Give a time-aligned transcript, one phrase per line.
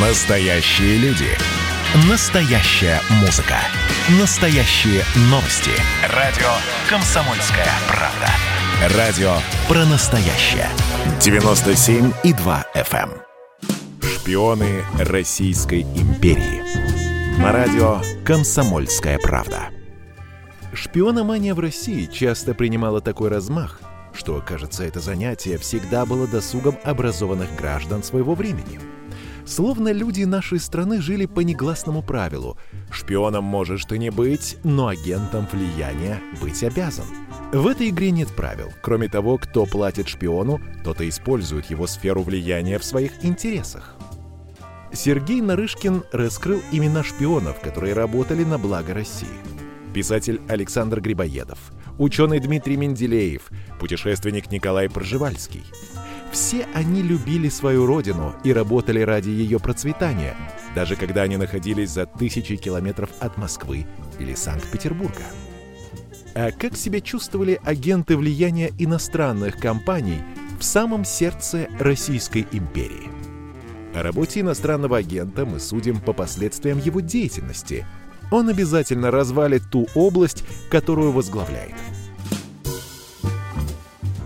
[0.00, 1.26] Настоящие люди.
[2.08, 3.56] Настоящая музыка.
[4.20, 5.72] Настоящие новости.
[6.14, 6.46] Радио
[6.88, 8.96] «Комсомольская правда».
[8.96, 9.32] Радио
[9.66, 10.68] про настоящее.
[11.18, 13.10] 97,2 FM.
[13.10, 14.08] эм.
[14.08, 16.62] Шпионы Российской империи.
[17.42, 19.70] На радио «Комсомольская правда».
[20.74, 23.80] Шпиономания в России часто принимала такой размах,
[24.14, 28.78] что, кажется, это занятие всегда было досугом образованных граждан своего времени.
[29.48, 32.58] Словно люди нашей страны жили по негласному правилу
[32.90, 37.06] «шпионом можешь ты не быть, но агентом влияния быть обязан».
[37.54, 38.70] В этой игре нет правил.
[38.82, 43.96] Кроме того, кто платит шпиону, тот и использует его сферу влияния в своих интересах.
[44.92, 49.28] Сергей Нарышкин раскрыл имена шпионов, которые работали на благо России.
[49.94, 51.58] Писатель Александр Грибоедов,
[51.96, 53.48] ученый Дмитрий Менделеев,
[53.80, 55.64] путешественник Николай Пржевальский.
[56.32, 60.36] Все они любили свою родину и работали ради ее процветания,
[60.74, 63.86] даже когда они находились за тысячи километров от Москвы
[64.18, 65.24] или Санкт-Петербурга.
[66.34, 70.20] А как себя чувствовали агенты влияния иностранных компаний
[70.60, 73.10] в самом сердце Российской империи?
[73.94, 77.86] О работе иностранного агента мы судим по последствиям его деятельности.
[78.30, 81.74] Он обязательно развалит ту область, которую возглавляет.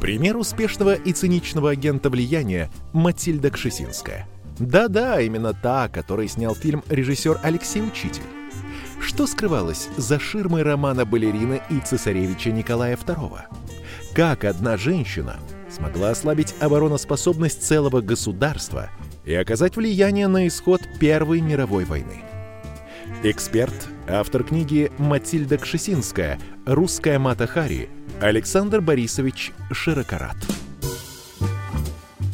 [0.03, 4.27] Пример успешного и циничного агента влияния– Матильда Кшесинская.
[4.59, 8.25] Да-да, именно та, которой снял фильм режиссер Алексей Учитель.
[9.01, 13.43] Что скрывалось за ширмой романа балерина и цесаревича Николая II?
[14.13, 15.37] Как одна женщина
[15.71, 18.91] смогла ослабить обороноспособность целого государства
[19.25, 22.25] и оказать влияние на исход Первой мировой войны?
[23.23, 26.41] Эксперт, автор книги «Матильда Кшесинская.
[26.67, 27.89] Русская Мата Хари»
[28.21, 30.37] Александр Борисович Широкорат.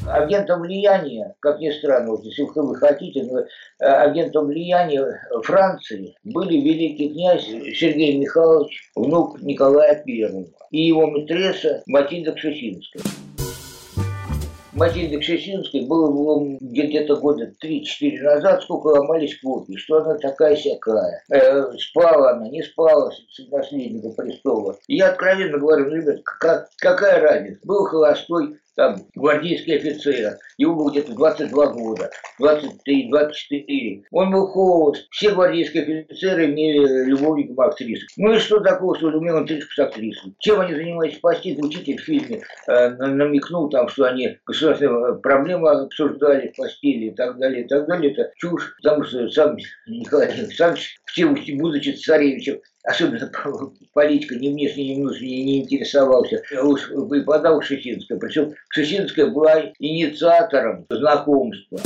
[0.06, 3.44] Агентом влияния, как ни странно, вот если вы хотите, но э,
[3.78, 12.32] агентом влияния Франции были великий князь Сергей Михайлович, внук Николая I, и его матресса Матильда
[12.32, 13.02] Кшесинская.
[14.78, 21.22] Матильде Кшесинской было где-то года 3-4 назад, сколько ломались копии, что она такая всякая.
[21.30, 24.76] Э, спала она, не спала с наследником престола.
[24.86, 27.60] И я откровенно говорю, ну, ребят, как, какая разница?
[27.64, 34.04] Был холостой, там, гвардейский офицер, ему где-то 22 года, 23, 24.
[34.12, 38.06] Он был холост, все гвардейские офицеры имели любовников актрис.
[38.16, 40.32] Ну и что такого, что умел интрижку с актрисой?
[40.38, 41.60] Чем они занимались в постели?
[41.60, 47.36] Учитель в фильме э, намекнул там, что они государственные проблемы обсуждали в постели и так
[47.36, 48.12] далее, и так далее.
[48.12, 49.56] Это чушь, потому что сам
[49.88, 51.00] Николай Александрович,
[51.58, 53.30] будучи царевичем, особенно
[53.92, 58.18] политика ни внешне, ни внутренне не интересовался, уж преподал Кшесинская.
[58.18, 61.78] Причем Кшесинская была инициатором знакомства.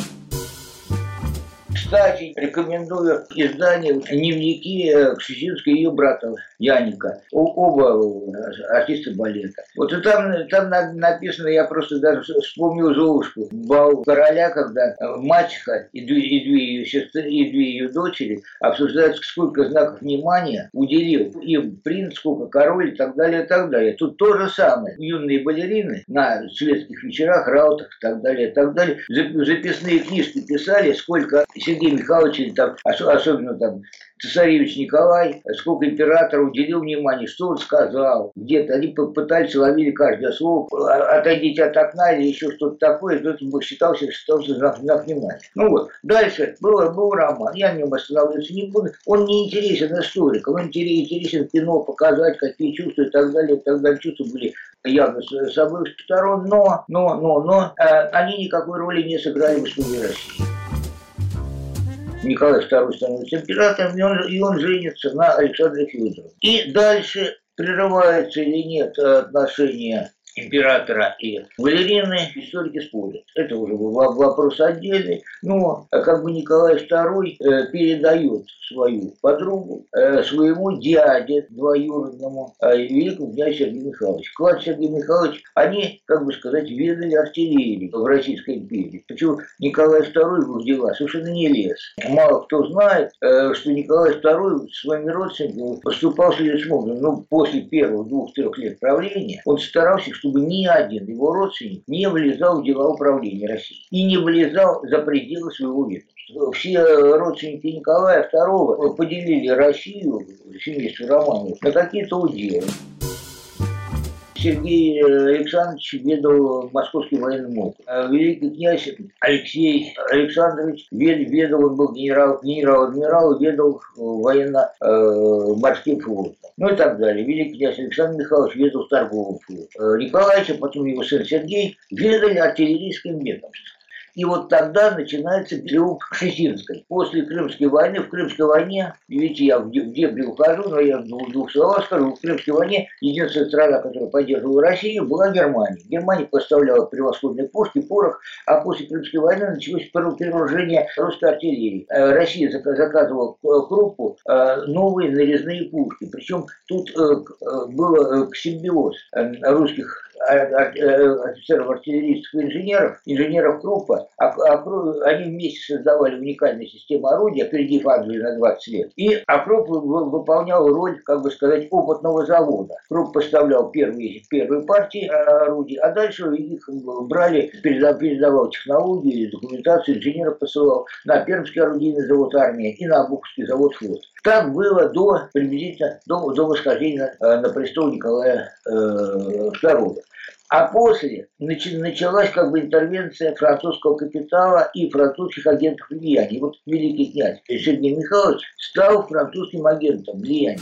[1.75, 7.21] Кстати, рекомендую издание «Дневники Кшесинской и ее брата Яника».
[7.33, 9.63] Оба э, артисты балета.
[9.77, 13.49] Вот и там, там написано, я просто даже вспомнил Золушку.
[13.51, 19.17] Бал короля, когда мачеха и две, и две ее сестры, и две ее дочери обсуждают,
[19.17, 23.95] сколько знаков внимания уделил им принц, сколько король и так далее, и так далее.
[23.95, 24.95] Тут то же самое.
[24.99, 28.99] Юные балерины на светских вечерах, раутах и так далее, и так далее.
[29.09, 33.83] Записные книжки писали, сколько Сергей Михайлович, там, особенно там
[34.23, 40.69] цесаревич Николай, сколько император уделил внимания, что он сказал, где-то они попытались ловили каждое слово,
[40.91, 45.41] а, отойдите от окна или еще что-то такое, это считался, считался знак, знак внимания.
[45.55, 49.99] Ну вот, дальше был, был роман, я в нем останавливаться не буду, он не интересен
[49.99, 54.55] историкам, он интересен кино, показать, какие чувства и так далее, и так далее, чувства были
[54.85, 59.65] явно с обоих сторон, но, но, но, но, э, они никакой роли не сыграли в
[59.65, 60.52] истории России.
[62.23, 66.33] Николай II становится императором, и он, и он женится на Александре Федоровне.
[66.41, 73.25] И дальше прерывается или нет отношения императора и балерины, историки спорят.
[73.35, 75.23] Это уже вопрос отдельный.
[75.43, 83.33] Но как бы Николай II э, передает свою подругу э, своему дяде двоюродному э, великому
[83.33, 84.33] князю Сергею Михайловичу.
[84.37, 89.05] Клад Сергей Михайлович, они, как бы сказать, ведали артиллерии в Российской империи.
[89.07, 91.79] Причем Николай II в их дела совершенно не лез.
[92.09, 97.03] Мало кто знает, что Николай II с своими родственниками поступал следующим образом.
[97.03, 102.61] Ну, после первых двух-трех лет правления он старался, чтобы ни один его родственник не влезал
[102.61, 106.53] в дела управления Россией и не влезал за пределы своего ведомства.
[106.53, 110.25] Все родственники Николая II поделили Россию,
[110.65, 112.63] семейство Романовых, на какие-то уделы.
[114.43, 118.11] Сергей Александрович ведал Московским военным округом.
[118.11, 118.89] Великий князь
[119.21, 126.35] Алексей Александрович ведал, он был генерал, генерал-адмирал, ведал военно-морским флотом.
[126.57, 127.25] Ну и так далее.
[127.25, 129.99] Великий князь Александр Михайлович ведал торговым флотом.
[129.99, 133.79] Николаевич, а потом его сын Сергей, ведали артиллерийским ведомством.
[134.15, 136.85] И вот тогда начинается период Кшесинской.
[136.89, 141.51] После Крымской войны, в Крымской войне, видите, я в дебри ухожу, но я в двух
[141.51, 145.79] словах скажу, в Крымской войне единственная страна, которая поддерживала Россию, была Германия.
[145.89, 151.87] Германия поставляла превосходные пушки, порох, а после Крымской войны началось перевооружение русской артиллерии.
[151.89, 156.09] Э, Россия заказывала Круппу э, новые нарезные пушки.
[156.11, 158.97] Причем тут э, был симбиоз
[159.43, 164.33] русских офицеров, артиллеристов и инженеров, инженеров Круппа, а,
[165.05, 168.93] они вместе создавали уникальную систему орудия, опередив Англию на 20 лет.
[168.97, 172.75] И а Крупп выполнял роль, как бы сказать, опытного завода.
[172.89, 180.87] Крупп поставлял первые, первые партии орудий, а дальше их брали, передавал технологии, документацию, инженеров посылал
[181.05, 184.01] на Пермский орудийный завод армия и на Обуховский завод флот.
[184.23, 189.51] Так было до приблизительно до, до восхождения э, на престол Николая э.
[190.53, 196.39] А после началась как бы интервенция французского капитала и французских агентов влияния.
[196.41, 200.61] Вот великий князь Сергей Михайлович стал французским агентом влияния.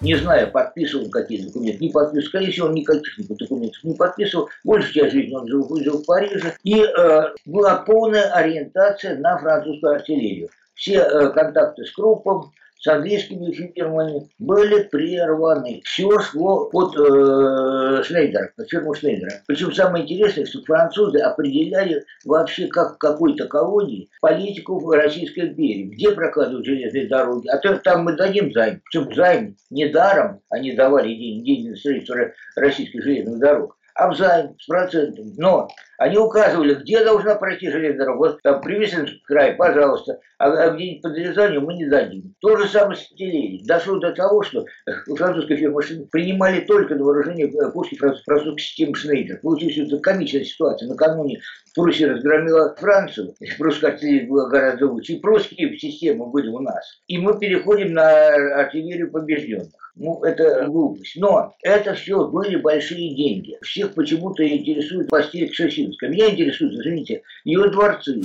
[0.00, 2.26] Не знаю, подписывал какие документы, не подписывал.
[2.26, 4.48] Скорее всего, он никаких документов не подписывал.
[4.64, 6.56] Большую часть жизни он жил, жил в Париже.
[6.64, 10.48] И э, была полная ориентация на французскую артиллерию.
[10.74, 15.82] Все э, контакты с Крупом, с английскими фирмами были прерваны.
[15.84, 19.42] Все шло под э, Шнейдера, под фирму Шнейдера.
[19.46, 25.90] Причем самое интересное, что французы определяли вообще как в какой-то колонии политику Российской империи.
[25.94, 27.48] Где прокладывают железные дороги?
[27.48, 28.80] А то там мы дадим займ.
[28.84, 32.16] Причем займ не даром они давали деньги, деньги на строительство
[32.56, 35.32] российских железных дорог, а взаим с процентом.
[35.36, 38.38] Но они указывали, где должна пройти железная дорога.
[38.42, 42.34] Там Привесинский край, пожалуйста, а, а где-нибудь под мы не дадим.
[42.40, 43.64] То же самое с артиллерией.
[43.66, 44.64] Дошло до того, что
[45.16, 45.80] французская фирма
[46.10, 49.40] принимали только на вооружение э, пушки французской системы Шнейдер.
[49.40, 50.88] Получилась это комичная ситуация.
[50.88, 51.40] Накануне
[51.74, 56.84] Пруссия разгромила Францию, прусская артиллерия была гораздо лучше, и прусские системы были у нас.
[57.06, 58.28] И мы переходим на
[58.60, 59.70] артиллерию побежденных.
[59.94, 61.16] Ну, это глупость.
[61.16, 63.58] Но это все были большие деньги.
[63.62, 65.52] Всех почему-то интересует постель
[65.88, 66.10] Кшесинская.
[66.10, 68.22] Меня интересует, извините, ее дворцы.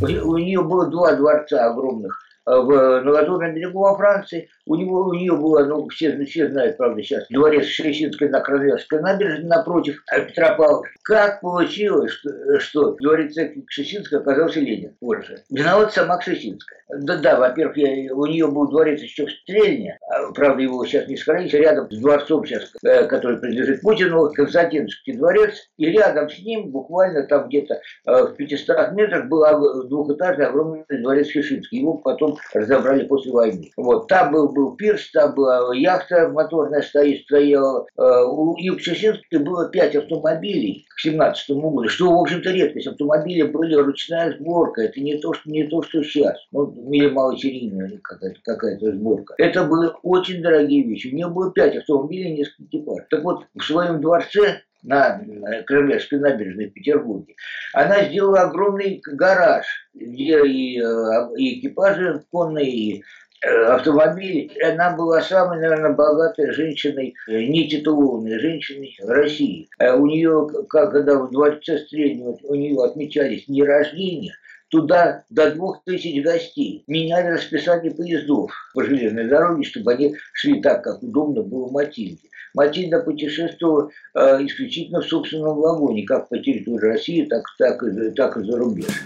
[0.00, 5.08] У нее было два дворца огромных э, в, на Лазурном берегу во Франции у, него,
[5.08, 10.02] у нее было, ну, все, все знают, правда, сейчас, дворец Шерещинской на Королевской набережной напротив
[10.10, 10.90] Петропавловска.
[11.02, 13.36] Как получилось, что, что дворец
[13.66, 15.42] Кшесинской оказался Ленин позже?
[15.50, 16.78] Виноват сама Кшесинская.
[16.94, 21.16] Да-да, во-первых, я, у нее был дворец еще в Стрельне, а, правда, его сейчас не
[21.16, 26.70] сохранить, рядом с дворцом сейчас, э, который принадлежит Путину, Константиновский дворец, и рядом с ним,
[26.70, 29.42] буквально там где-то э, в 500 метрах, был
[29.88, 31.78] двухэтажный огромный дворец Кшесинский.
[31.78, 33.70] Его потом разобрали после войны.
[33.76, 37.86] Вот, там был был пирс, там была яхта моторная стоит, стояла.
[37.96, 42.86] Э, у Юг-Чеченской было пять автомобилей к 17 году, что, в общем-то, редкость.
[42.86, 44.82] Автомобили были ручная сборка.
[44.82, 46.36] Это не то, что, не то, что сейчас.
[46.52, 49.34] Ну, или малосерийная какая-то какая сборка.
[49.38, 51.08] Это были очень дорогие вещи.
[51.08, 53.06] У нее было пять автомобилей, несколько экипажей.
[53.10, 55.20] Так вот, в своем дворце на
[55.66, 57.34] Кремлевской набережной в Петербурге,
[57.72, 63.04] она сделала огромный гараж, где и, э, и экипажи конные, и
[63.44, 64.52] Э, автомобиль.
[64.62, 69.68] Она была самой, наверное, богатой женщиной, э, нетитулованной женщиной в России.
[69.80, 74.34] Э, у нее, когда в дворце среднего, у нее отмечались не рождения,
[74.68, 76.84] туда до двух тысяч гостей.
[76.86, 82.28] Меняли расписание поездов по железной дороге, чтобы они шли так, как удобно было Матильде.
[82.54, 87.82] Матильда путешествовала э, исключительно в собственном вагоне, как по территории России, так, так,
[88.14, 89.02] так и за рубеж.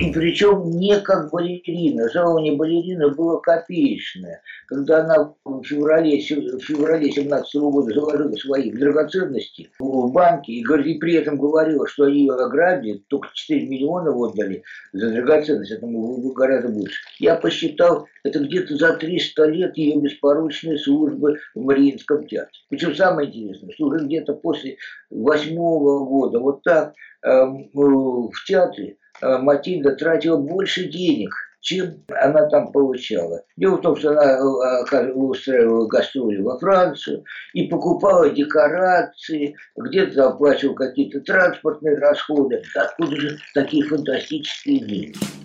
[0.00, 2.08] И причем не как балерина.
[2.10, 4.42] Жалование балерины было копеечное.
[4.66, 10.98] Когда она в феврале, в феврале 17 года заложила свои драгоценности в банке и, и
[10.98, 16.70] при этом говорила, что они ее ограбили, только 4 миллиона отдали за драгоценность, это гораздо
[16.70, 17.00] больше.
[17.20, 22.58] Я посчитал, это где-то за 300 лет ее беспорочной службы в Мариинском театре.
[22.68, 24.76] Причем самое интересное, что уже где-то после
[25.10, 31.30] восьмого года вот так э, в театре Матильда тратила больше денег,
[31.60, 33.42] чем она там получала.
[33.56, 40.74] Дело в том, что она э, устраивала гастроли во Францию и покупала декорации, где-то оплачивала
[40.74, 42.62] какие-то транспортные расходы.
[42.74, 45.43] Откуда же такие фантастические деньги?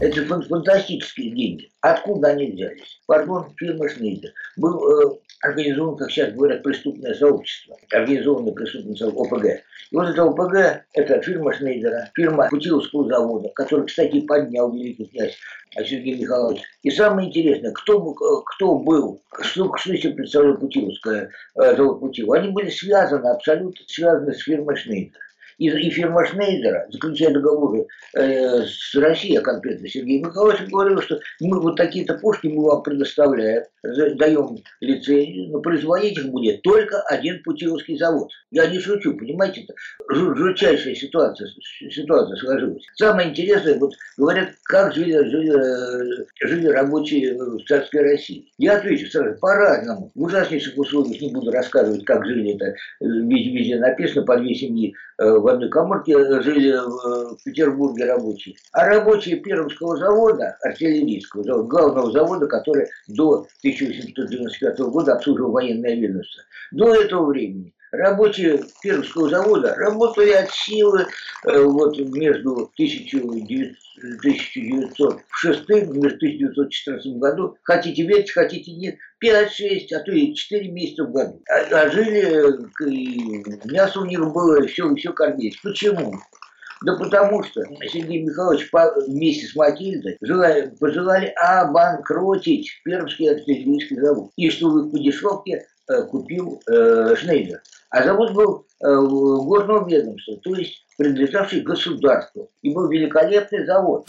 [0.00, 1.70] Это фантастические деньги.
[1.80, 3.00] Откуда они взялись?
[3.06, 4.32] Пардон, фирма Шнейдер.
[4.56, 7.76] Был э, организован, как сейчас говорят, преступное сообщество.
[7.92, 9.44] Организованное преступное сообщество ОПГ.
[9.90, 15.36] И вот это ОПГ, это фирма Шнейдера, фирма Путиловского завода, который, кстати, поднял великий князь
[15.76, 16.62] Сергей Михайлович.
[16.82, 22.50] И самое интересное, кто, кто был, что, что себе представлял Путиловская, э, завод Путилов, они
[22.50, 25.20] были связаны, абсолютно связаны с фирмой Шнейдера
[25.58, 31.60] и, и фирма Шнейдера, заключая договоры э, с Россией, конкретно Сергей Михайлович, говорил, что мы
[31.60, 37.98] вот такие-то пушки мы вам предоставляем, даем лицензию, но производить их будет только один Путиловский
[37.98, 38.30] завод.
[38.50, 39.74] Я не шучу, понимаете, это
[40.10, 41.48] жутчайшая ситуация,
[41.90, 42.82] ситуация сложилась.
[42.96, 48.52] Самое интересное, вот говорят, как жили, жили, жили рабочие в царской России.
[48.58, 50.10] Я отвечу сразу, по-разному.
[50.14, 54.94] В ужаснейших условиях не буду рассказывать, как жили это, везде, везде написано, по две семьи
[55.18, 58.56] э, в одной коморке жили в Петербурге рабочие.
[58.72, 66.94] А рабочие Пермского завода, артиллерийского главного завода, который до 1895 года обслуживал военное ведомство, до
[66.94, 71.06] этого времени рабочие Пермского завода работали от силы
[71.44, 73.76] э, вот между 1900,
[74.18, 81.12] 1906 и 1914 году, хотите верьте, хотите нет, 5-6, а то и 4 месяца в
[81.12, 81.42] году.
[81.48, 82.54] А, а жили,
[82.86, 85.58] и мясо у них было, все, все кормились.
[85.62, 86.14] Почему?
[86.84, 88.68] Да потому что Сергей Михайлович
[89.06, 94.30] вместе с Матильдой желали, пожелали обанкротить Пермский артиллерийский завод.
[94.36, 97.62] И чтобы по дешевке э, купил э, Шнейдер.
[97.94, 102.50] А завод был э, горного ведомства, то есть принадлежавший государству.
[102.60, 104.04] И был великолепный завод.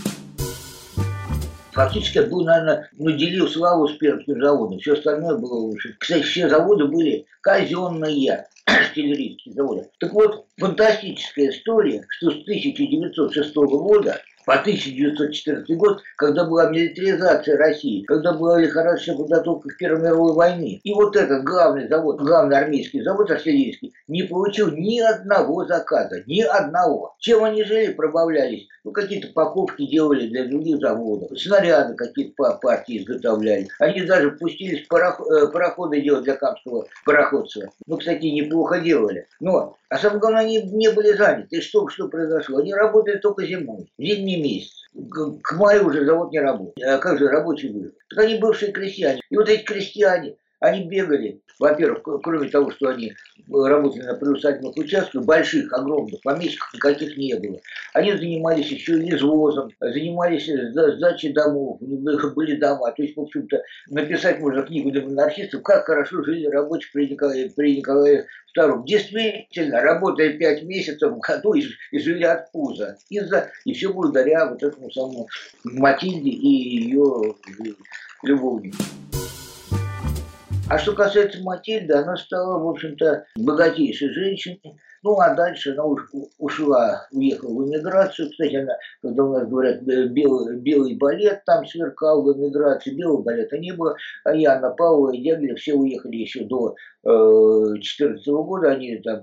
[1.72, 4.80] Фактически это был, наверное, ну, делил славу с Пермским заводом.
[4.80, 5.96] Все остальное было лучше.
[6.00, 9.88] Кстати, все заводы были казенные, артиллерийские заводы.
[10.00, 18.04] Так вот, фантастическая история, что с 1906 года по 1914 год, когда была милитаризация России,
[18.04, 20.80] когда была лихорадочная подготовка к Первой мировой войне.
[20.84, 26.42] И вот этот главный завод, главный армейский завод артиллерийский, не получил ни одного заказа, ни
[26.42, 27.16] одного.
[27.20, 28.68] Чем они жили, пробавлялись?
[28.84, 33.68] Ну, какие-то покупки делали для других заводов, снаряды какие-то партии изготовляли.
[33.80, 37.64] Они даже пустились пароход, э, пароходы делать для Камского пароходства.
[37.88, 39.28] Ну, кстати, неплохо делали.
[39.40, 41.58] Но, а самое главное, они не были заняты.
[41.58, 42.60] И что, что произошло?
[42.60, 44.02] Они работали только зимой, в
[44.36, 44.72] зимний месяц.
[45.44, 46.88] К маю уже завод не работает.
[46.88, 47.92] А как же рабочие были?
[48.10, 49.22] Так они бывшие крестьяне.
[49.30, 53.14] И вот эти крестьяне, они бегали, во-первых, кроме того, что они
[53.52, 57.60] работали на приусадебных участках, больших, огромных, помещиков никаких не было.
[57.94, 60.50] Они занимались еще и извозом, занимались
[60.96, 62.92] сдачей домов, у них были дома.
[62.92, 67.52] То есть, в общем-то, написать можно книгу для монархистов, как хорошо жили рабочие при Николае,
[67.56, 68.26] при Николае
[68.58, 68.84] II.
[68.86, 72.98] Действительно, работая пять месяцев в году и, и от пуза.
[73.10, 75.28] Из-за, и все благодаря вот этому самому
[75.64, 77.36] Матильде и ее
[78.24, 78.78] любовнику.
[80.67, 84.79] А что касается Матильды, она стала, в общем-то, богатейшей женщиной.
[85.03, 85.86] Ну, а дальше она
[86.39, 88.31] ушла, уехала в эмиграцию.
[88.31, 93.60] Кстати, она, когда у нас говорят белый, белый балет, там сверкал в эмиграции, белого балета
[93.60, 93.95] не было.
[94.24, 98.72] А Яна Павлова и Дягилев все уехали еще до 2014 э, года.
[98.72, 99.22] Они там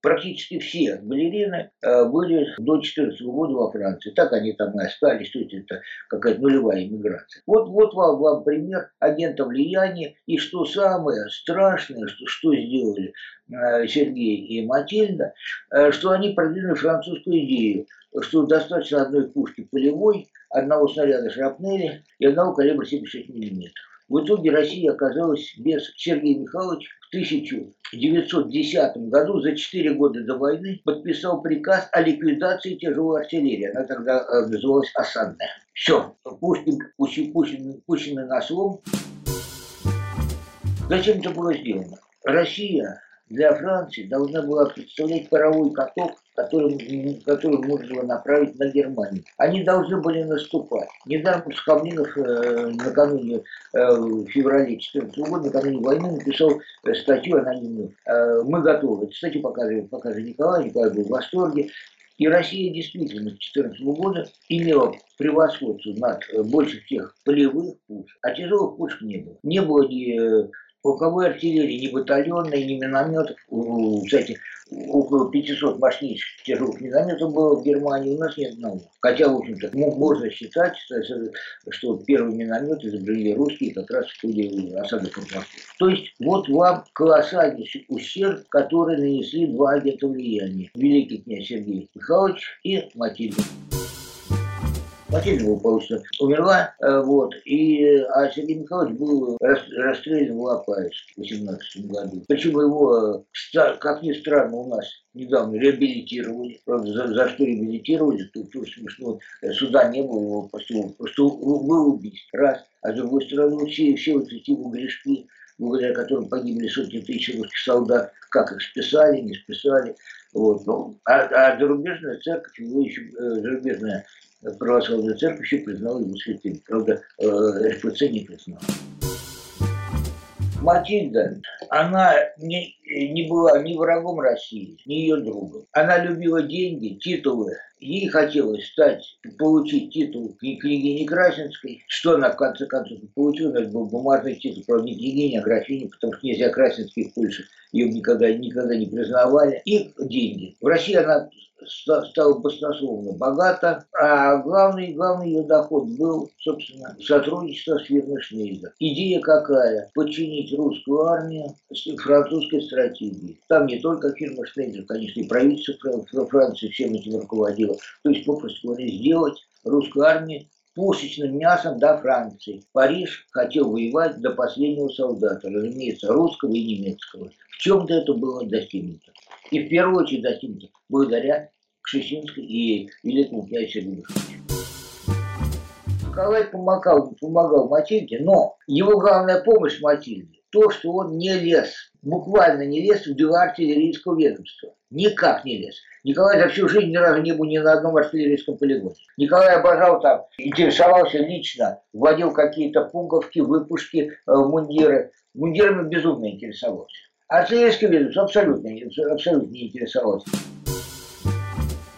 [0.00, 4.10] практически все балерины э, были до 14 года во Франции.
[4.10, 7.42] Так они там и остались, то есть это какая-то нулевая иммиграция.
[7.46, 10.14] Вот, вот вам, вам пример агента влияния.
[10.26, 13.12] И что самое страшное, что, что сделали
[13.50, 15.34] э, Сергей и Матильда,
[15.70, 17.86] э, что они продвинули французскую идею,
[18.20, 23.84] что достаточно одной пушки полевой, одного снаряда шрапнели и одного калибра 76 миллиметров.
[24.08, 30.80] В итоге Россия оказалась без Сергея Михайловича в 1910 году, за 4 года до войны,
[30.82, 33.70] подписал приказ о ликвидации тяжелой артиллерии.
[33.70, 35.50] Она тогда э, называлась осадная.
[35.74, 38.80] Все, Пушкин, Пушкин, Пушкин, Пушкин на слом.
[40.88, 41.98] Зачем это было сделано?
[42.24, 49.24] Россия для Франции должна была представлять паровой каток, который, который можно было направить на Германию.
[49.36, 50.88] Они должны были наступать.
[51.06, 53.42] Недавно Скобнинов э, накануне
[53.74, 57.94] э, в феврале 2014 года, накануне войны, написал э, статью анонимную.
[58.06, 59.06] Э, мы готовы.
[59.06, 60.64] Эту статью показывает, показывает Николай.
[60.64, 61.70] Николай был в восторге.
[62.18, 68.34] И Россия действительно с 2014 года имела превосходство над э, больше всех полевых пушек, а
[68.34, 69.38] тяжелых пушек не было.
[69.44, 70.48] Не было ни э,
[70.82, 73.36] полковой артиллерии, ни батальонной, ни минометов.
[74.04, 74.38] Кстати,
[74.70, 78.80] около 500 мощнейших тяжелых минометов было в Германии, у нас нет одного.
[79.00, 80.76] Хотя, в общем-то, можно считать,
[81.70, 85.24] что первые минометы изобрели русские как раз в ходе осады под
[85.78, 90.70] То есть, вот вам колоссальный ущерб, который нанесли два агента влияния.
[90.74, 93.42] Великий князь Сергей Михайлович и Матильда.
[95.10, 101.86] Матильда благополучно умерла, э, вот, и, а Сергей Михайлович был расстрелян в Лопаевске в 18
[101.86, 102.24] году.
[102.28, 103.24] Причем его,
[103.54, 104.84] э, как ни странно, у нас
[105.14, 106.60] недавно реабилитировали.
[106.64, 109.18] Правда, за, за что реабилитировали, тут тоже смешно.
[109.54, 112.02] Суда не было, его просто, просто был.
[112.34, 112.64] Раз.
[112.82, 115.26] А с другой стороны, все, все вот эти его грешки,
[115.58, 119.96] благодаря которым погибли сотни тысяч русских солдат, как их списали, не списали.
[120.34, 120.66] Вот.
[120.66, 124.04] Ну, а, а зарубежная церковь, его еще, э, зарубежная
[124.58, 126.60] православная церковь еще признала его святым.
[126.66, 127.26] Правда, э,
[127.72, 128.60] РПЦ не признала.
[130.62, 131.40] Матильда,
[131.70, 135.66] она не, не была ни врагом России, ни ее другом.
[135.72, 137.56] Она любила деньги, титулы.
[137.80, 139.04] Ей хотелось стать,
[139.38, 144.86] получить титул княгини Красинской, что она в конце концов получила, это был бумажный титул, правда,
[144.86, 149.62] не княгиня, а графиня, потому что князья Красинские в Польше ее никогда, никогда не признавали.
[149.64, 150.56] И деньги.
[150.60, 151.28] В России она
[151.66, 158.72] стала баснословно богата, а главный, главный ее доход был, собственно, сотрудничество с Шнейдер.
[158.78, 159.90] Идея какая?
[159.94, 161.54] Подчинить русскую армию
[161.98, 163.38] французской стратегии.
[163.48, 167.76] Там не только фирма Шнейдер, конечно, и правительство Франции всем этим руководило.
[168.02, 172.62] То есть, попросту говоря, сделать русскую армию пушечным мясом до Франции.
[172.72, 177.30] Париж хотел воевать до последнего солдата, разумеется, русского и немецкого.
[177.50, 179.12] В чем-то это было достигнуто.
[179.50, 181.50] И в первую очередь достигнуто благодаря
[181.82, 184.04] Кшесинской и великому князю Сергею
[186.06, 192.62] Николай помогал, помогал Матильде, но его главная помощь Матильде то, что он не лез, буквально
[192.62, 194.74] не лез в дела артиллерийского ведомства.
[194.90, 195.76] Никак не лез.
[196.04, 198.94] Николай за всю жизнь ни разу не был ни на одном артиллерийском полигоне.
[199.16, 205.12] Николай обожал там, интересовался лично, вводил какие-то пуговки, выпушки, э, мундиры.
[205.34, 206.96] Мундирами безумно интересовался.
[207.28, 208.70] Артиллерийский ведомство абсолютно,
[209.12, 210.26] абсолютно не интересовался.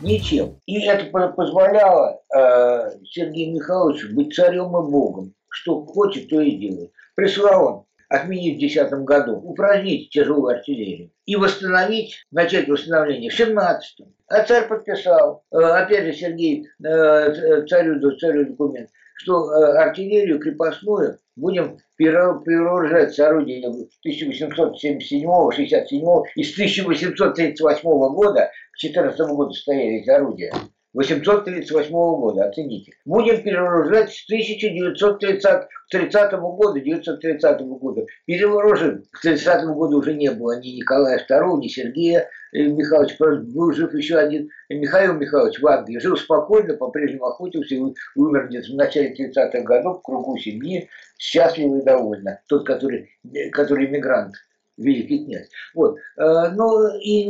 [0.00, 0.56] Ничем.
[0.66, 5.34] И это позволяло э, Сергею Михайловичу быть царем и богом.
[5.50, 6.90] Что хочет, то и делает.
[7.14, 14.08] Прислал он отменить в 2010 году, упразднить тяжелую артиллерию и восстановить, начать восстановление в 17
[14.26, 21.20] А царь подписал, э, опять же Сергей, э, царю, царю документ, что э, артиллерию крепостную
[21.36, 23.64] будем переоружать с орудия
[24.04, 30.52] 1877-67 и с 1838 года, к 14 году стояли эти орудия,
[30.92, 32.92] 838 года, оцените.
[33.04, 38.06] Будем перевооружать с 1930 30 года, 1930 года.
[38.26, 39.02] Перевооружим.
[39.12, 43.16] К 30 году уже не было ни Николая II, ни Сергея э, Михайловича.
[43.18, 45.98] Был жив еще один Михаил Михайлович в Англии.
[45.98, 47.82] Жил спокойно, по-прежнему охотился и
[48.16, 52.40] умер где-то в начале 30-х годов в кругу семьи, счастливо и довольно.
[52.48, 54.34] Тот, который, э, который иммигрант
[54.76, 55.48] великий князь.
[55.74, 55.96] Вот.
[56.18, 57.28] Э, ну и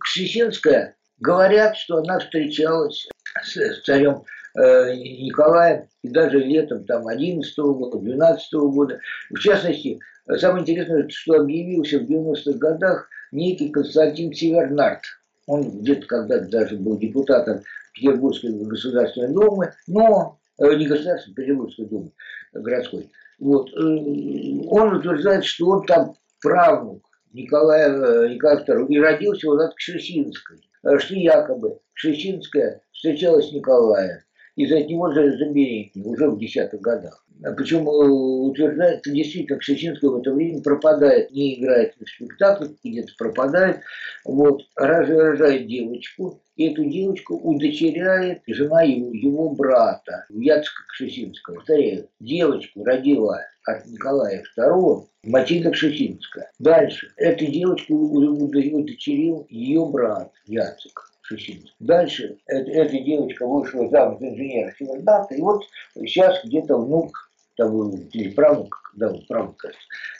[0.00, 3.06] Кшесинская Говорят, что она встречалась
[3.42, 4.24] с, царем
[4.58, 9.00] э, Николаем и даже летом там 11 -го года, 12 -го года.
[9.28, 10.00] В частности,
[10.38, 15.02] самое интересное, что объявился в 90-х годах некий Константин Севернард.
[15.46, 22.10] Он где-то когда-то даже был депутатом Петербургской государственной думы, но э, не государственной, Петербургской думы,
[22.54, 23.10] городской.
[23.38, 23.68] Вот.
[23.74, 27.04] Э, он утверждает, что он там правнук
[27.34, 30.60] Николая, Николая II и родился он от Кшесинской.
[30.82, 34.20] Что якобы Шевчинская встречалась с Николаем
[34.56, 37.24] и за него забеременела уже в десятых годах.
[37.56, 43.80] Причем э, утверждается, действительно, Кшесинская в это время пропадает, не играет в спектаклях, где-то пропадает,
[44.24, 51.54] вот, рожает девочку, и эту девочку удочеряет жена его, его брата, Яцка Кшесинского.
[51.54, 56.50] Повторяю, девочку родила от Николая II Матильда Кшесинская.
[56.58, 57.12] Дальше.
[57.16, 61.09] Эту девочку удочерил ее брат Яцек.
[61.30, 61.72] Шесинский.
[61.78, 65.64] Дальше эта, эта девочка вышла замуж за инженера Северната, и вот
[65.94, 69.64] сейчас где-то внук, там, или правнук, да, правнук,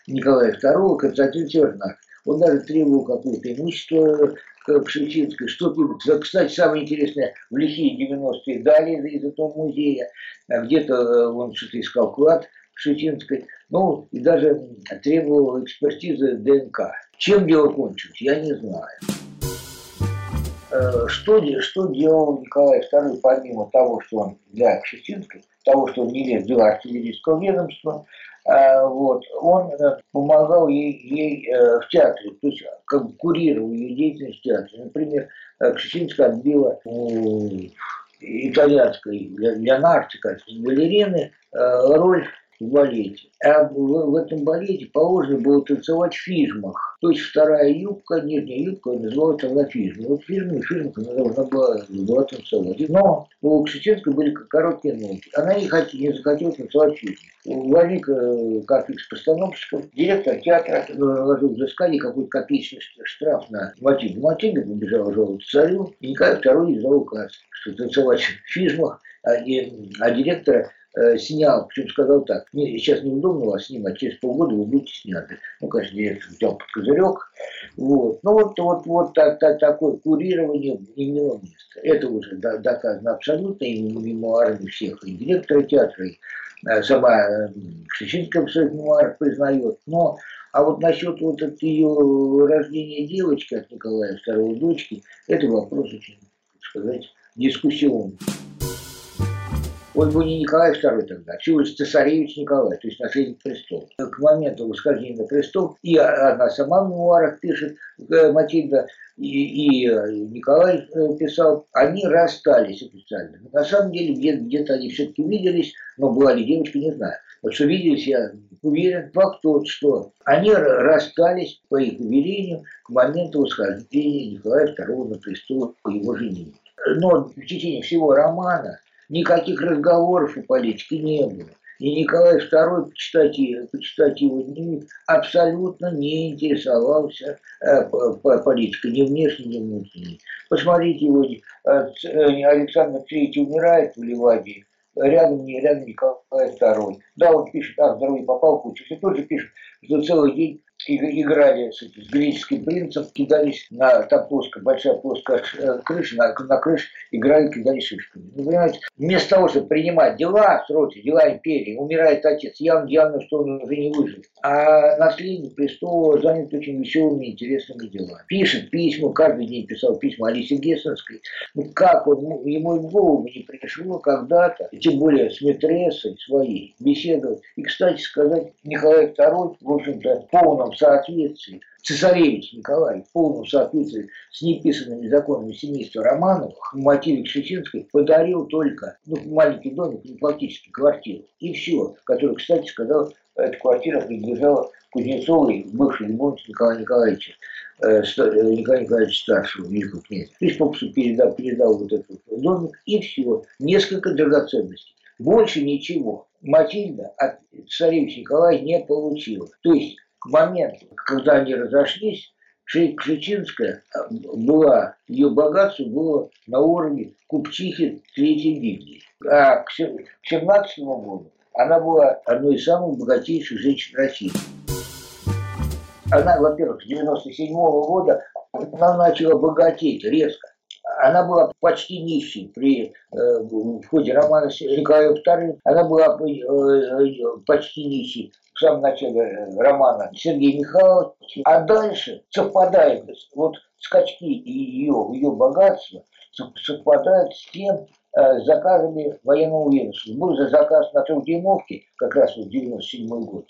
[0.06, 1.96] Николая II, Константин Севернат.
[2.26, 4.34] Он даже требовал какое-то имущество
[4.66, 5.48] к Шевчинской.
[5.48, 5.74] Что
[6.20, 10.08] кстати, самое интересное, в лихие 90-е дали из этого музея,
[10.48, 14.68] а где-то э, он что-то искал клад Шевчинской, ну и даже
[15.02, 16.92] требовал экспертизы ДНК.
[17.18, 18.86] Чем дело кончилось, я не знаю.
[20.72, 26.12] Э, что, что делал Николай II, помимо того, что он для Кшесинской, того, что он
[26.12, 28.06] не лез в дела артиллерийского ведомства,
[28.46, 33.96] э, вот, он э, помогал ей, ей в театре, то есть как бы курировал ее
[33.96, 34.84] деятельность в театре.
[34.84, 35.28] Например,
[35.74, 36.78] Кшесинская отбила
[38.20, 42.26] итальянской Леонардо, кажется, балерины роль
[42.60, 43.28] в балете.
[43.42, 46.98] А в, в этом балете положено было танцевать в фижмах.
[47.00, 50.08] То есть вторая юбка, нижняя юбка называлась тогда фижма.
[50.08, 52.88] Вот фижма фижмка она должна была, была танцевать.
[52.90, 55.22] Но у Кшиченской были короткие ноги.
[55.34, 55.92] Она не, хот...
[55.94, 57.24] не захотела танцевать фижму.
[57.46, 59.82] Возник э, конфликт с постановщиком.
[59.94, 64.20] Директор театра наложил взыскание какой-то копеечный штраф на Матильду.
[64.20, 65.94] Матильда побежала жаловаться царю.
[66.00, 70.68] И Николай II издал указ, что танцевать в фижмах, а, и, а директора э,
[71.18, 75.38] снял, причем сказал так, не, сейчас неудобно вас снимать, через полгода вы будете сняты.
[75.60, 77.32] Ну, конечно, директор взял под козырек.
[77.76, 78.20] Вот.
[78.22, 81.80] Ну, вот, вот, вот так, так, такое курирование имело место.
[81.82, 86.18] Это уже доказано абсолютно и мемуарами всех, и директора театра, и
[86.68, 87.48] э, сама э,
[87.92, 89.78] Шечинская в своих мемуарах признает.
[89.86, 90.18] Но
[90.52, 96.18] а вот насчет вот от ее рождения девочки от Николая II дочки, это вопрос очень,
[96.18, 97.04] так сказать,
[97.36, 98.18] дискуссионный.
[99.94, 103.88] Он был не Николай II тогда, а Чулич Цесаревич Николай, то есть наследник престола.
[103.98, 109.88] К моменту восхождения на престол, и она сама в мемуарах пишет, э, Матильда, и, и
[109.88, 113.38] э, Николай э, писал, они расстались официально.
[113.52, 117.14] На самом деле где-то где они все-таки виделись, но была ли девочка, не знаю.
[117.42, 118.30] Вот что виделись, я
[118.62, 119.10] уверен.
[119.12, 125.74] Факт тот, что они расстались, по их уверению, к моменту восхождения Николая II на престол
[125.82, 126.52] по его жене.
[126.96, 128.78] Но в течение всего романа
[129.10, 131.50] никаких разговоров о политике не было.
[131.78, 137.84] И Николай II, почитать, почитать его дневник, абсолютно не интересовался э,
[138.44, 140.20] политикой, ни внешней, ни внутренней.
[140.50, 146.98] Посмотрите его, э, э, Александр III умирает в Ливадии, рядом не рядом Николай II.
[147.16, 148.84] Да, он пишет, а, здоровье попал кучу.
[148.90, 149.48] И тоже пишет,
[149.82, 156.16] что целый день играли с, греческим принцем, кидались на там плоская, большая плоская э, крыша,
[156.16, 158.30] на, на крыше играли, кидались шишками.
[158.34, 163.38] Ну, понимаете, вместо того, чтобы принимать дела, сроки, дела империи, умирает отец, явно, явно, что
[163.42, 164.22] он уже не выжил.
[164.42, 168.22] А наследник престола занят очень веселыми, интересными делами.
[168.26, 171.20] Пишет письма, каждый день писал письма Алисе Гессенской.
[171.54, 176.74] Ну как он, ну, ему в голову не пришло когда-то, тем более с метрессой своей,
[176.80, 177.40] беседовать.
[177.56, 184.42] И, кстати сказать, Николай II, в общем-то, полном соответствии, цесаревич Николай, в полном соответствии с
[184.42, 191.24] неписанными законами семейства Романовых, Матильде Кшечинской подарил только ну, маленький домик, ну, фактически квартиру.
[191.38, 197.32] И все, который, кстати, сказал, эта квартира принадлежала Кузнецовой, бывшей любовнице Николая Николаевича.
[197.82, 200.30] Э, э, Николая Николаевича старшего, великого князя.
[200.38, 203.42] То есть попросту передал, передал вот этот домик, и все.
[203.58, 204.94] Несколько драгоценностей.
[205.18, 206.26] Больше ничего.
[206.42, 209.48] Матильда от царевича Николая не получила.
[209.62, 212.32] То есть к моменту, когда они разошлись,
[212.66, 219.02] Кшечинская э, была, ее богатство было на уровне купчихи Третьей гильдии.
[219.28, 224.30] А к 17 году она была одной из самых богатейших женщин России.
[226.12, 230.48] Она, во-первых, с 97 -го года она начала богатеть резко.
[231.02, 235.58] Она была почти нищей при э, в ходе романа с Николаем II.
[235.64, 241.40] Она была э, э, почти нищей в самом начале романа Сергея Михайловича.
[241.44, 246.04] А дальше совпадает вот скачки ее, ее богатства
[246.62, 250.12] совпадают с тем, с заказами военного ведомства.
[250.14, 253.46] Был же заказ на трехдюймовке, как раз вот 97 год.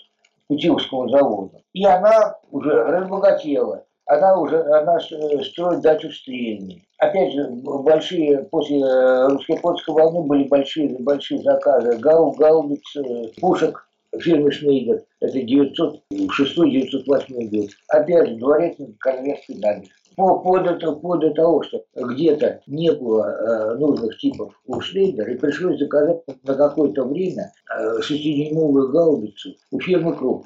[0.47, 1.61] Путиловского завода.
[1.73, 3.85] И она уже разбогатела.
[4.05, 6.83] Она уже она строит дачу в Стрельне.
[6.97, 11.97] Опять же, большие, после э, русско-японской войны были большие, большие заказы.
[11.97, 12.97] Гау, гаубиц,
[13.39, 13.87] пушек
[14.19, 15.03] фирмы Шнейдер.
[15.19, 17.69] Это 906-908 год.
[17.87, 23.75] Опять дворец Королевской набережной по, под, это, под это того, что где-то не было э,
[23.77, 28.01] нужных типов у Швейдера, и пришлось заказать на какое-то время э,
[28.89, 30.45] гаубицу у фирмы Круп.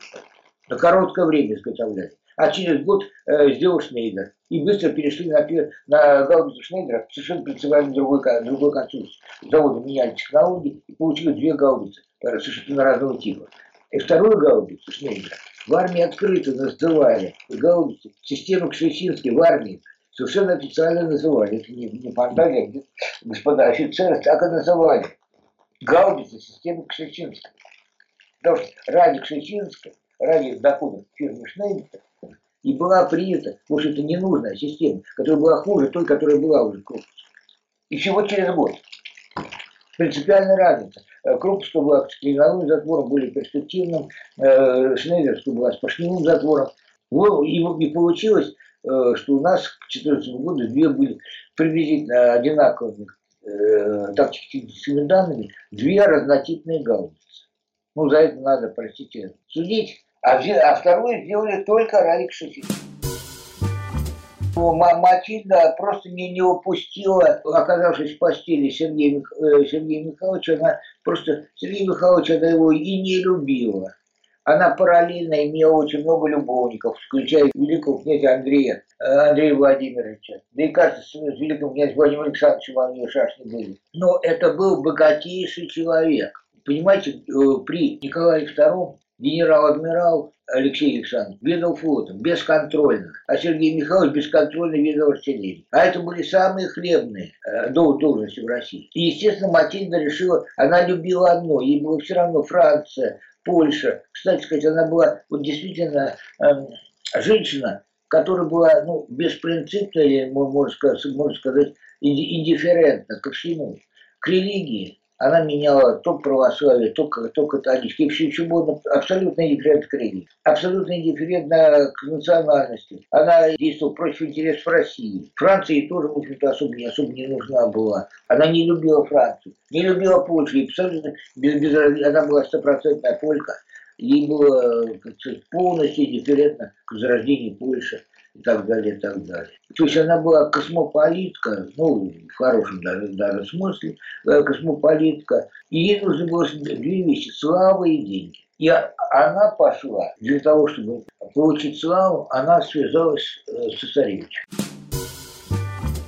[0.70, 2.12] На короткое время изготовляли.
[2.38, 4.34] А через год э, сделал Шнейдер.
[4.50, 5.48] И быстро перешли на,
[5.88, 9.20] на гаубицу Шнейдера совершенно принципиально другой, другой конструкции.
[9.50, 12.02] Заводы меняли технологии и получилось две гаубицы
[12.32, 13.48] совершенно разного типа.
[13.92, 15.36] И вторую гаубицу Шнейдера
[15.68, 21.60] в армии открыто называли гаубицы, систему Кшесинской в армии совершенно официально называли.
[21.60, 22.84] Это не, не фантазия,
[23.24, 25.06] господа офицеры так и называли.
[25.82, 27.52] Гаубица системы Кшесинской.
[28.42, 32.02] Потому что ради Кшесинской, ради доходов фирмы Шнейдера,
[32.64, 37.06] и была принята, может, это ненужная система, которая была хуже той, которая была уже крупной.
[37.90, 38.72] И всего через год.
[39.98, 41.02] Принципиальная разница.
[41.24, 46.70] Э, Крупская была с клиновым затвором, более перспективным, э, Шнейдерская была с поршневым затвором.
[47.46, 48.54] И, получилось,
[48.84, 51.18] э, что у нас к 2014 году две были
[51.56, 53.08] приблизительно одинаковыми
[54.16, 57.46] тактическими данными, две разнотипные гаубицы.
[57.96, 60.04] Ну, за это надо, простите, судить.
[60.24, 62.28] А, а вторую сделали только ради
[64.56, 65.00] Кшесина.
[65.00, 71.88] Матильда просто не, не упустила, оказавшись в постели Сергея, э, Сергея Михайловича, она просто Сергея
[71.88, 73.94] Михайловича она его и не любила.
[74.44, 80.36] Она параллельно имела очень много любовников, включая великого князя Андрея, э, Андрея Владимировича.
[80.52, 83.78] Да и, кажется, с великим князем Владимиром Александровичем они шашни были.
[83.94, 86.46] Но это был богатейший человек.
[86.64, 94.76] Понимаете, э, при Николае II генерал-адмирал Алексей Александрович ведал флотом бесконтрольно, а Сергей Михайлович бесконтрольно
[94.76, 95.68] ведал артиллерией.
[95.72, 98.90] А это были самые хлебные э, должности в России.
[98.94, 104.04] И, естественно, Матильда решила, она любила одно, ей было все равно Франция, Польша.
[104.12, 106.46] Кстати сказать, она была вот действительно э,
[107.22, 113.80] женщина, которая была ну, беспринципна, или, можно сказать, можно сказать, индифферентна ко всему,
[114.20, 119.94] к религии, она меняла то православие, то, то католическое, все чего угодно, абсолютно индифферентно к
[119.94, 123.06] религии, абсолютно индифферентно к национальности.
[123.12, 125.32] Она действовала против интересов России.
[125.36, 128.10] Франции тоже, в общем-то, особо, не, особо не нужна была.
[128.28, 133.54] Она не любила Францию, не любила Польшу, абсолютно без, без, она была стопроцентная полька.
[133.98, 138.04] Ей было как сказать, полностью индифферентно к возрождению Польши
[138.36, 139.52] и так далее, и так далее.
[139.76, 146.02] То есть она была космополитка, ну, в хорошем даже, даже смысле, э, космополитка, и ей
[146.02, 148.40] нужны было две вещи– слава и деньги.
[148.58, 154.44] И она пошла для того, чтобы получить славу, она связалась э, с цесаревичем.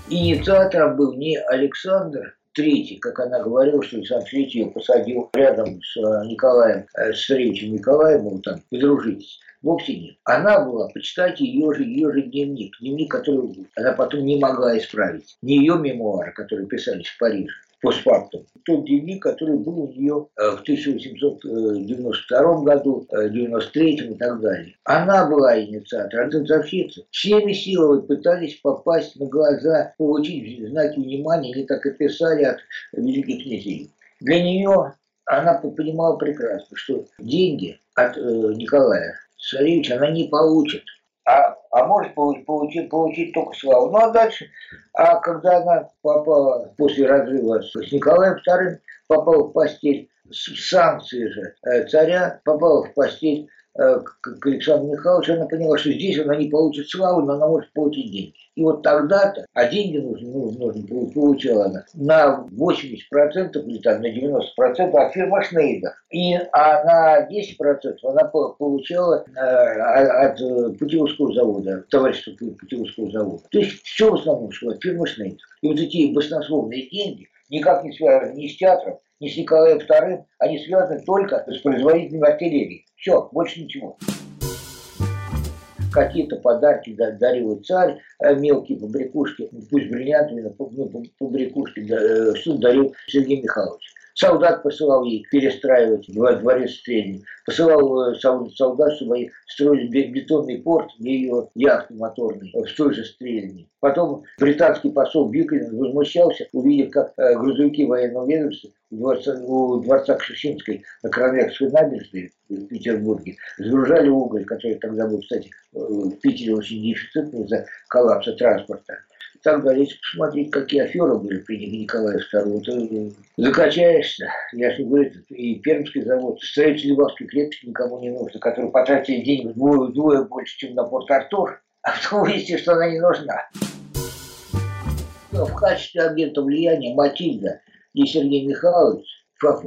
[0.09, 5.95] Инициатором был не Александр Третий, как она говорила, что Александр Третий ее посадил рядом с
[5.95, 9.39] э, Николаем, с царевичем Николаем, мол, там, подружитесь.
[9.61, 10.15] Вовсе нет.
[10.23, 15.37] Она была, почитайте ее же, ее же дневник, дневник, который она потом не могла исправить.
[15.43, 18.45] Не ее мемуары, которые писались в Париже постфактум.
[18.65, 24.75] Тот дневник, который был у нее э, в 1892 году, 93 э, и так далее.
[24.83, 27.03] Она была инициатором, танцовщица.
[27.11, 32.57] Всеми силами пытались попасть на глаза, получить знаки внимания, они так и писали от
[32.93, 33.91] великих князей.
[34.19, 34.93] Для нее
[35.25, 40.83] она понимала прекрасно, что деньги от э, Николая царевич она не получит.
[41.25, 43.91] А, а может получить, получить, получить только славу.
[43.91, 44.49] Ну а дальше,
[44.93, 51.85] а когда она попала после разрыва с Николаем II, попала в постель санкции же э,
[51.85, 57.21] царя, попала в постель к Александру Михайловичу, она поняла, что здесь она не получит славу,
[57.21, 58.33] но она может получить деньги.
[58.55, 64.07] И вот тогда-то, а деньги нужны, нужны, нужны получила она на 80% или там на
[64.07, 65.91] 90% от фирмы Шнейдер.
[66.09, 73.43] И, а на 10% она получала э, от э, Путиловского завода, товарищества Путиловского завода.
[73.51, 75.45] То есть все в основном шло от фирмы Шнейдер.
[75.61, 80.23] И вот эти баснословные деньги никак не связаны ни с театром, ни с Николаем II,
[80.39, 82.86] они связаны только с производителем артиллерии.
[82.97, 83.97] Все, больше ничего.
[85.93, 90.49] Какие-то подарки дарил царь, э, мелкие побрякушки, пусть бриллиантами, но
[91.17, 93.93] побрякушки, э, что дарил Сергей Михайлович.
[94.19, 97.23] Солдат посылал ей перестраивать дворец стрельни.
[97.45, 103.05] Посылал э, солдат, чтобы они строили бетонный порт, где ее яхты моторные, в той же
[103.05, 103.67] стрельне.
[103.79, 110.83] Потом британский посол Бюкелин возмущался, увидев, как грузовики военного ведомства у дворца, у дворца Кшесинской
[111.03, 117.43] на Кровякской набережной в Петербурге сгружали уголь, который тогда был, кстати, в Питере очень дефицитный
[117.43, 118.97] из-за коллапса транспорта
[119.63, 119.85] далее.
[119.85, 124.27] Если посмотреть, какие аферы были при Николае II, то э, закачаешься.
[124.53, 129.55] Я же говорю, и Пермский завод, строитель Ливанской крепости никому не нужно, которые потратили денег
[129.55, 133.49] вдвое, вдвое больше, чем на Порт-Артур, а потом выяснилось, что она не нужна.
[135.31, 137.61] В качестве агента влияния Матильда
[137.93, 139.07] и Сергей Михайлович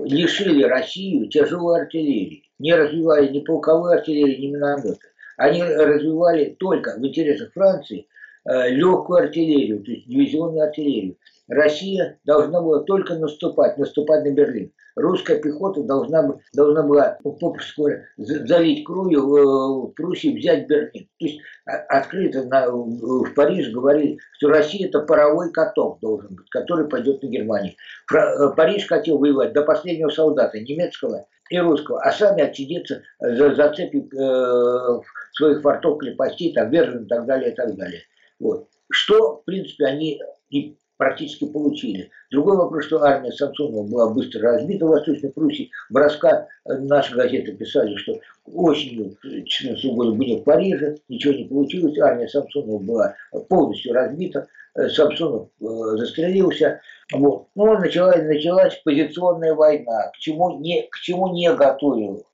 [0.05, 5.07] лишили Россию тяжелой артиллерии, не развивали ни полковой артиллерии, ни минометы.
[5.37, 8.07] Они развивали только в интересах Франции
[8.47, 11.17] легкую артиллерию, то есть дивизионную артиллерию.
[11.51, 14.73] Россия должна была только наступать, наступать на Берлин.
[14.95, 19.45] Русская пехота должна, должна была, говоря, залить кровью э,
[19.89, 21.09] в Пруссии, взять Берлин.
[21.19, 26.49] То есть а, открыто на, в Париже говорили, что Россия это паровой каток должен быть,
[26.51, 27.75] который пойдет на Германию.
[28.13, 34.13] Э, Париж хотел воевать до последнего солдата, немецкого и русского, а сами отсидеться за зацепив
[34.13, 35.01] э,
[35.33, 38.03] своих фортов, крепостей, там, Берлин и так далее, и так далее.
[38.41, 38.69] Вот.
[38.91, 42.11] Что, в принципе, они и практически получили.
[42.31, 45.71] Другой вопрос, что армия Самсонова была быстро разбита в Восточной Пруссии.
[45.89, 51.99] Броска э, наши газеты писали, что осенью 14 года были в Париже, ничего не получилось,
[51.99, 53.15] армия Самсонова была
[53.49, 54.47] полностью разбита.
[54.75, 56.83] Самсонов застрелился.
[57.13, 57.49] Вот.
[57.55, 62.27] Ну, началась, началась позиционная война, к чему не, к чему не готовил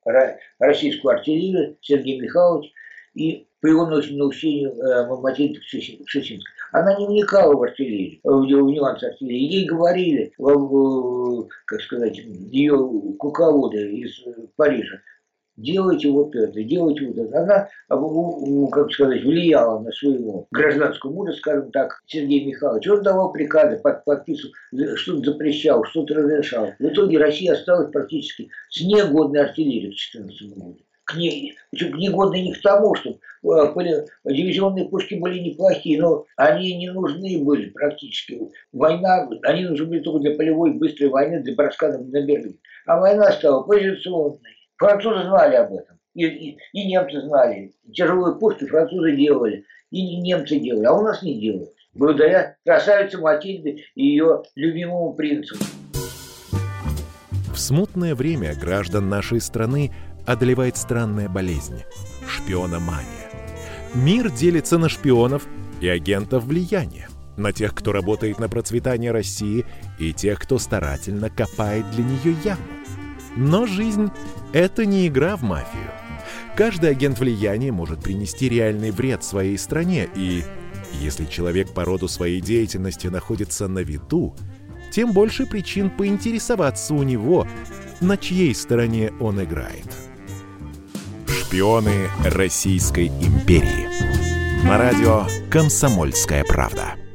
[0.59, 2.73] российскую артиллерию Сергей Михайлович
[3.15, 6.55] и при его научению э, Матильды Кшесинской.
[6.71, 9.55] Она не вникала в артиллерию, в, в нюансы артиллерии.
[9.55, 12.77] Ей говорили, в, как сказать, ее
[13.19, 14.23] куководы из
[14.55, 15.01] Парижа,
[15.57, 17.69] делайте вот это, делайте вот это.
[17.89, 22.93] Она, как сказать, влияла на своего гражданского мужа, скажем так, Сергея Михайловича.
[22.93, 24.55] Он давал приказы, под, подписывал,
[24.95, 26.71] что-то запрещал, что-то разрешал.
[26.79, 32.43] В итоге Россия осталась практически с негодной артиллерией в 2014 году к ней, причем негодны
[32.43, 38.41] не к тому, что э, дивизионные пушки были неплохие, но они не нужны были практически.
[38.73, 42.59] Война, они нужны были только для полевой быстрой войны, для броска на Берлин.
[42.87, 44.41] А война стала позиционной.
[44.77, 45.97] Французы знали об этом.
[46.15, 47.73] И, и, и немцы знали.
[47.93, 49.65] Тяжелые пушки французы делали.
[49.91, 50.87] И немцы делали.
[50.87, 51.71] А у нас не делают.
[51.95, 55.57] Благодаря красавице Матильде и ее любимому принцу.
[57.57, 59.91] В смутное время граждан нашей страны
[60.27, 61.83] одолевает странная болезнь–
[62.29, 63.31] шпиономания.
[63.95, 65.47] Мир делится на шпионов
[65.81, 69.65] и агентов влияния, на тех, кто работает на процветание России,
[69.99, 72.63] и тех, кто старательно копает для нее яму.
[73.37, 74.11] Но жизнь–
[74.53, 75.91] это не игра в мафию.
[76.57, 80.43] Каждый агент влияния может принести реальный вред своей стране, и
[81.01, 84.35] если человек по роду своей деятельности находится на виду,
[84.91, 87.47] тем больше причин поинтересоваться у него,
[88.01, 89.87] на чьей стороне он играет.
[91.47, 93.87] Шпионы Российской империи.
[94.65, 97.06] На радио «Комсомольская правда».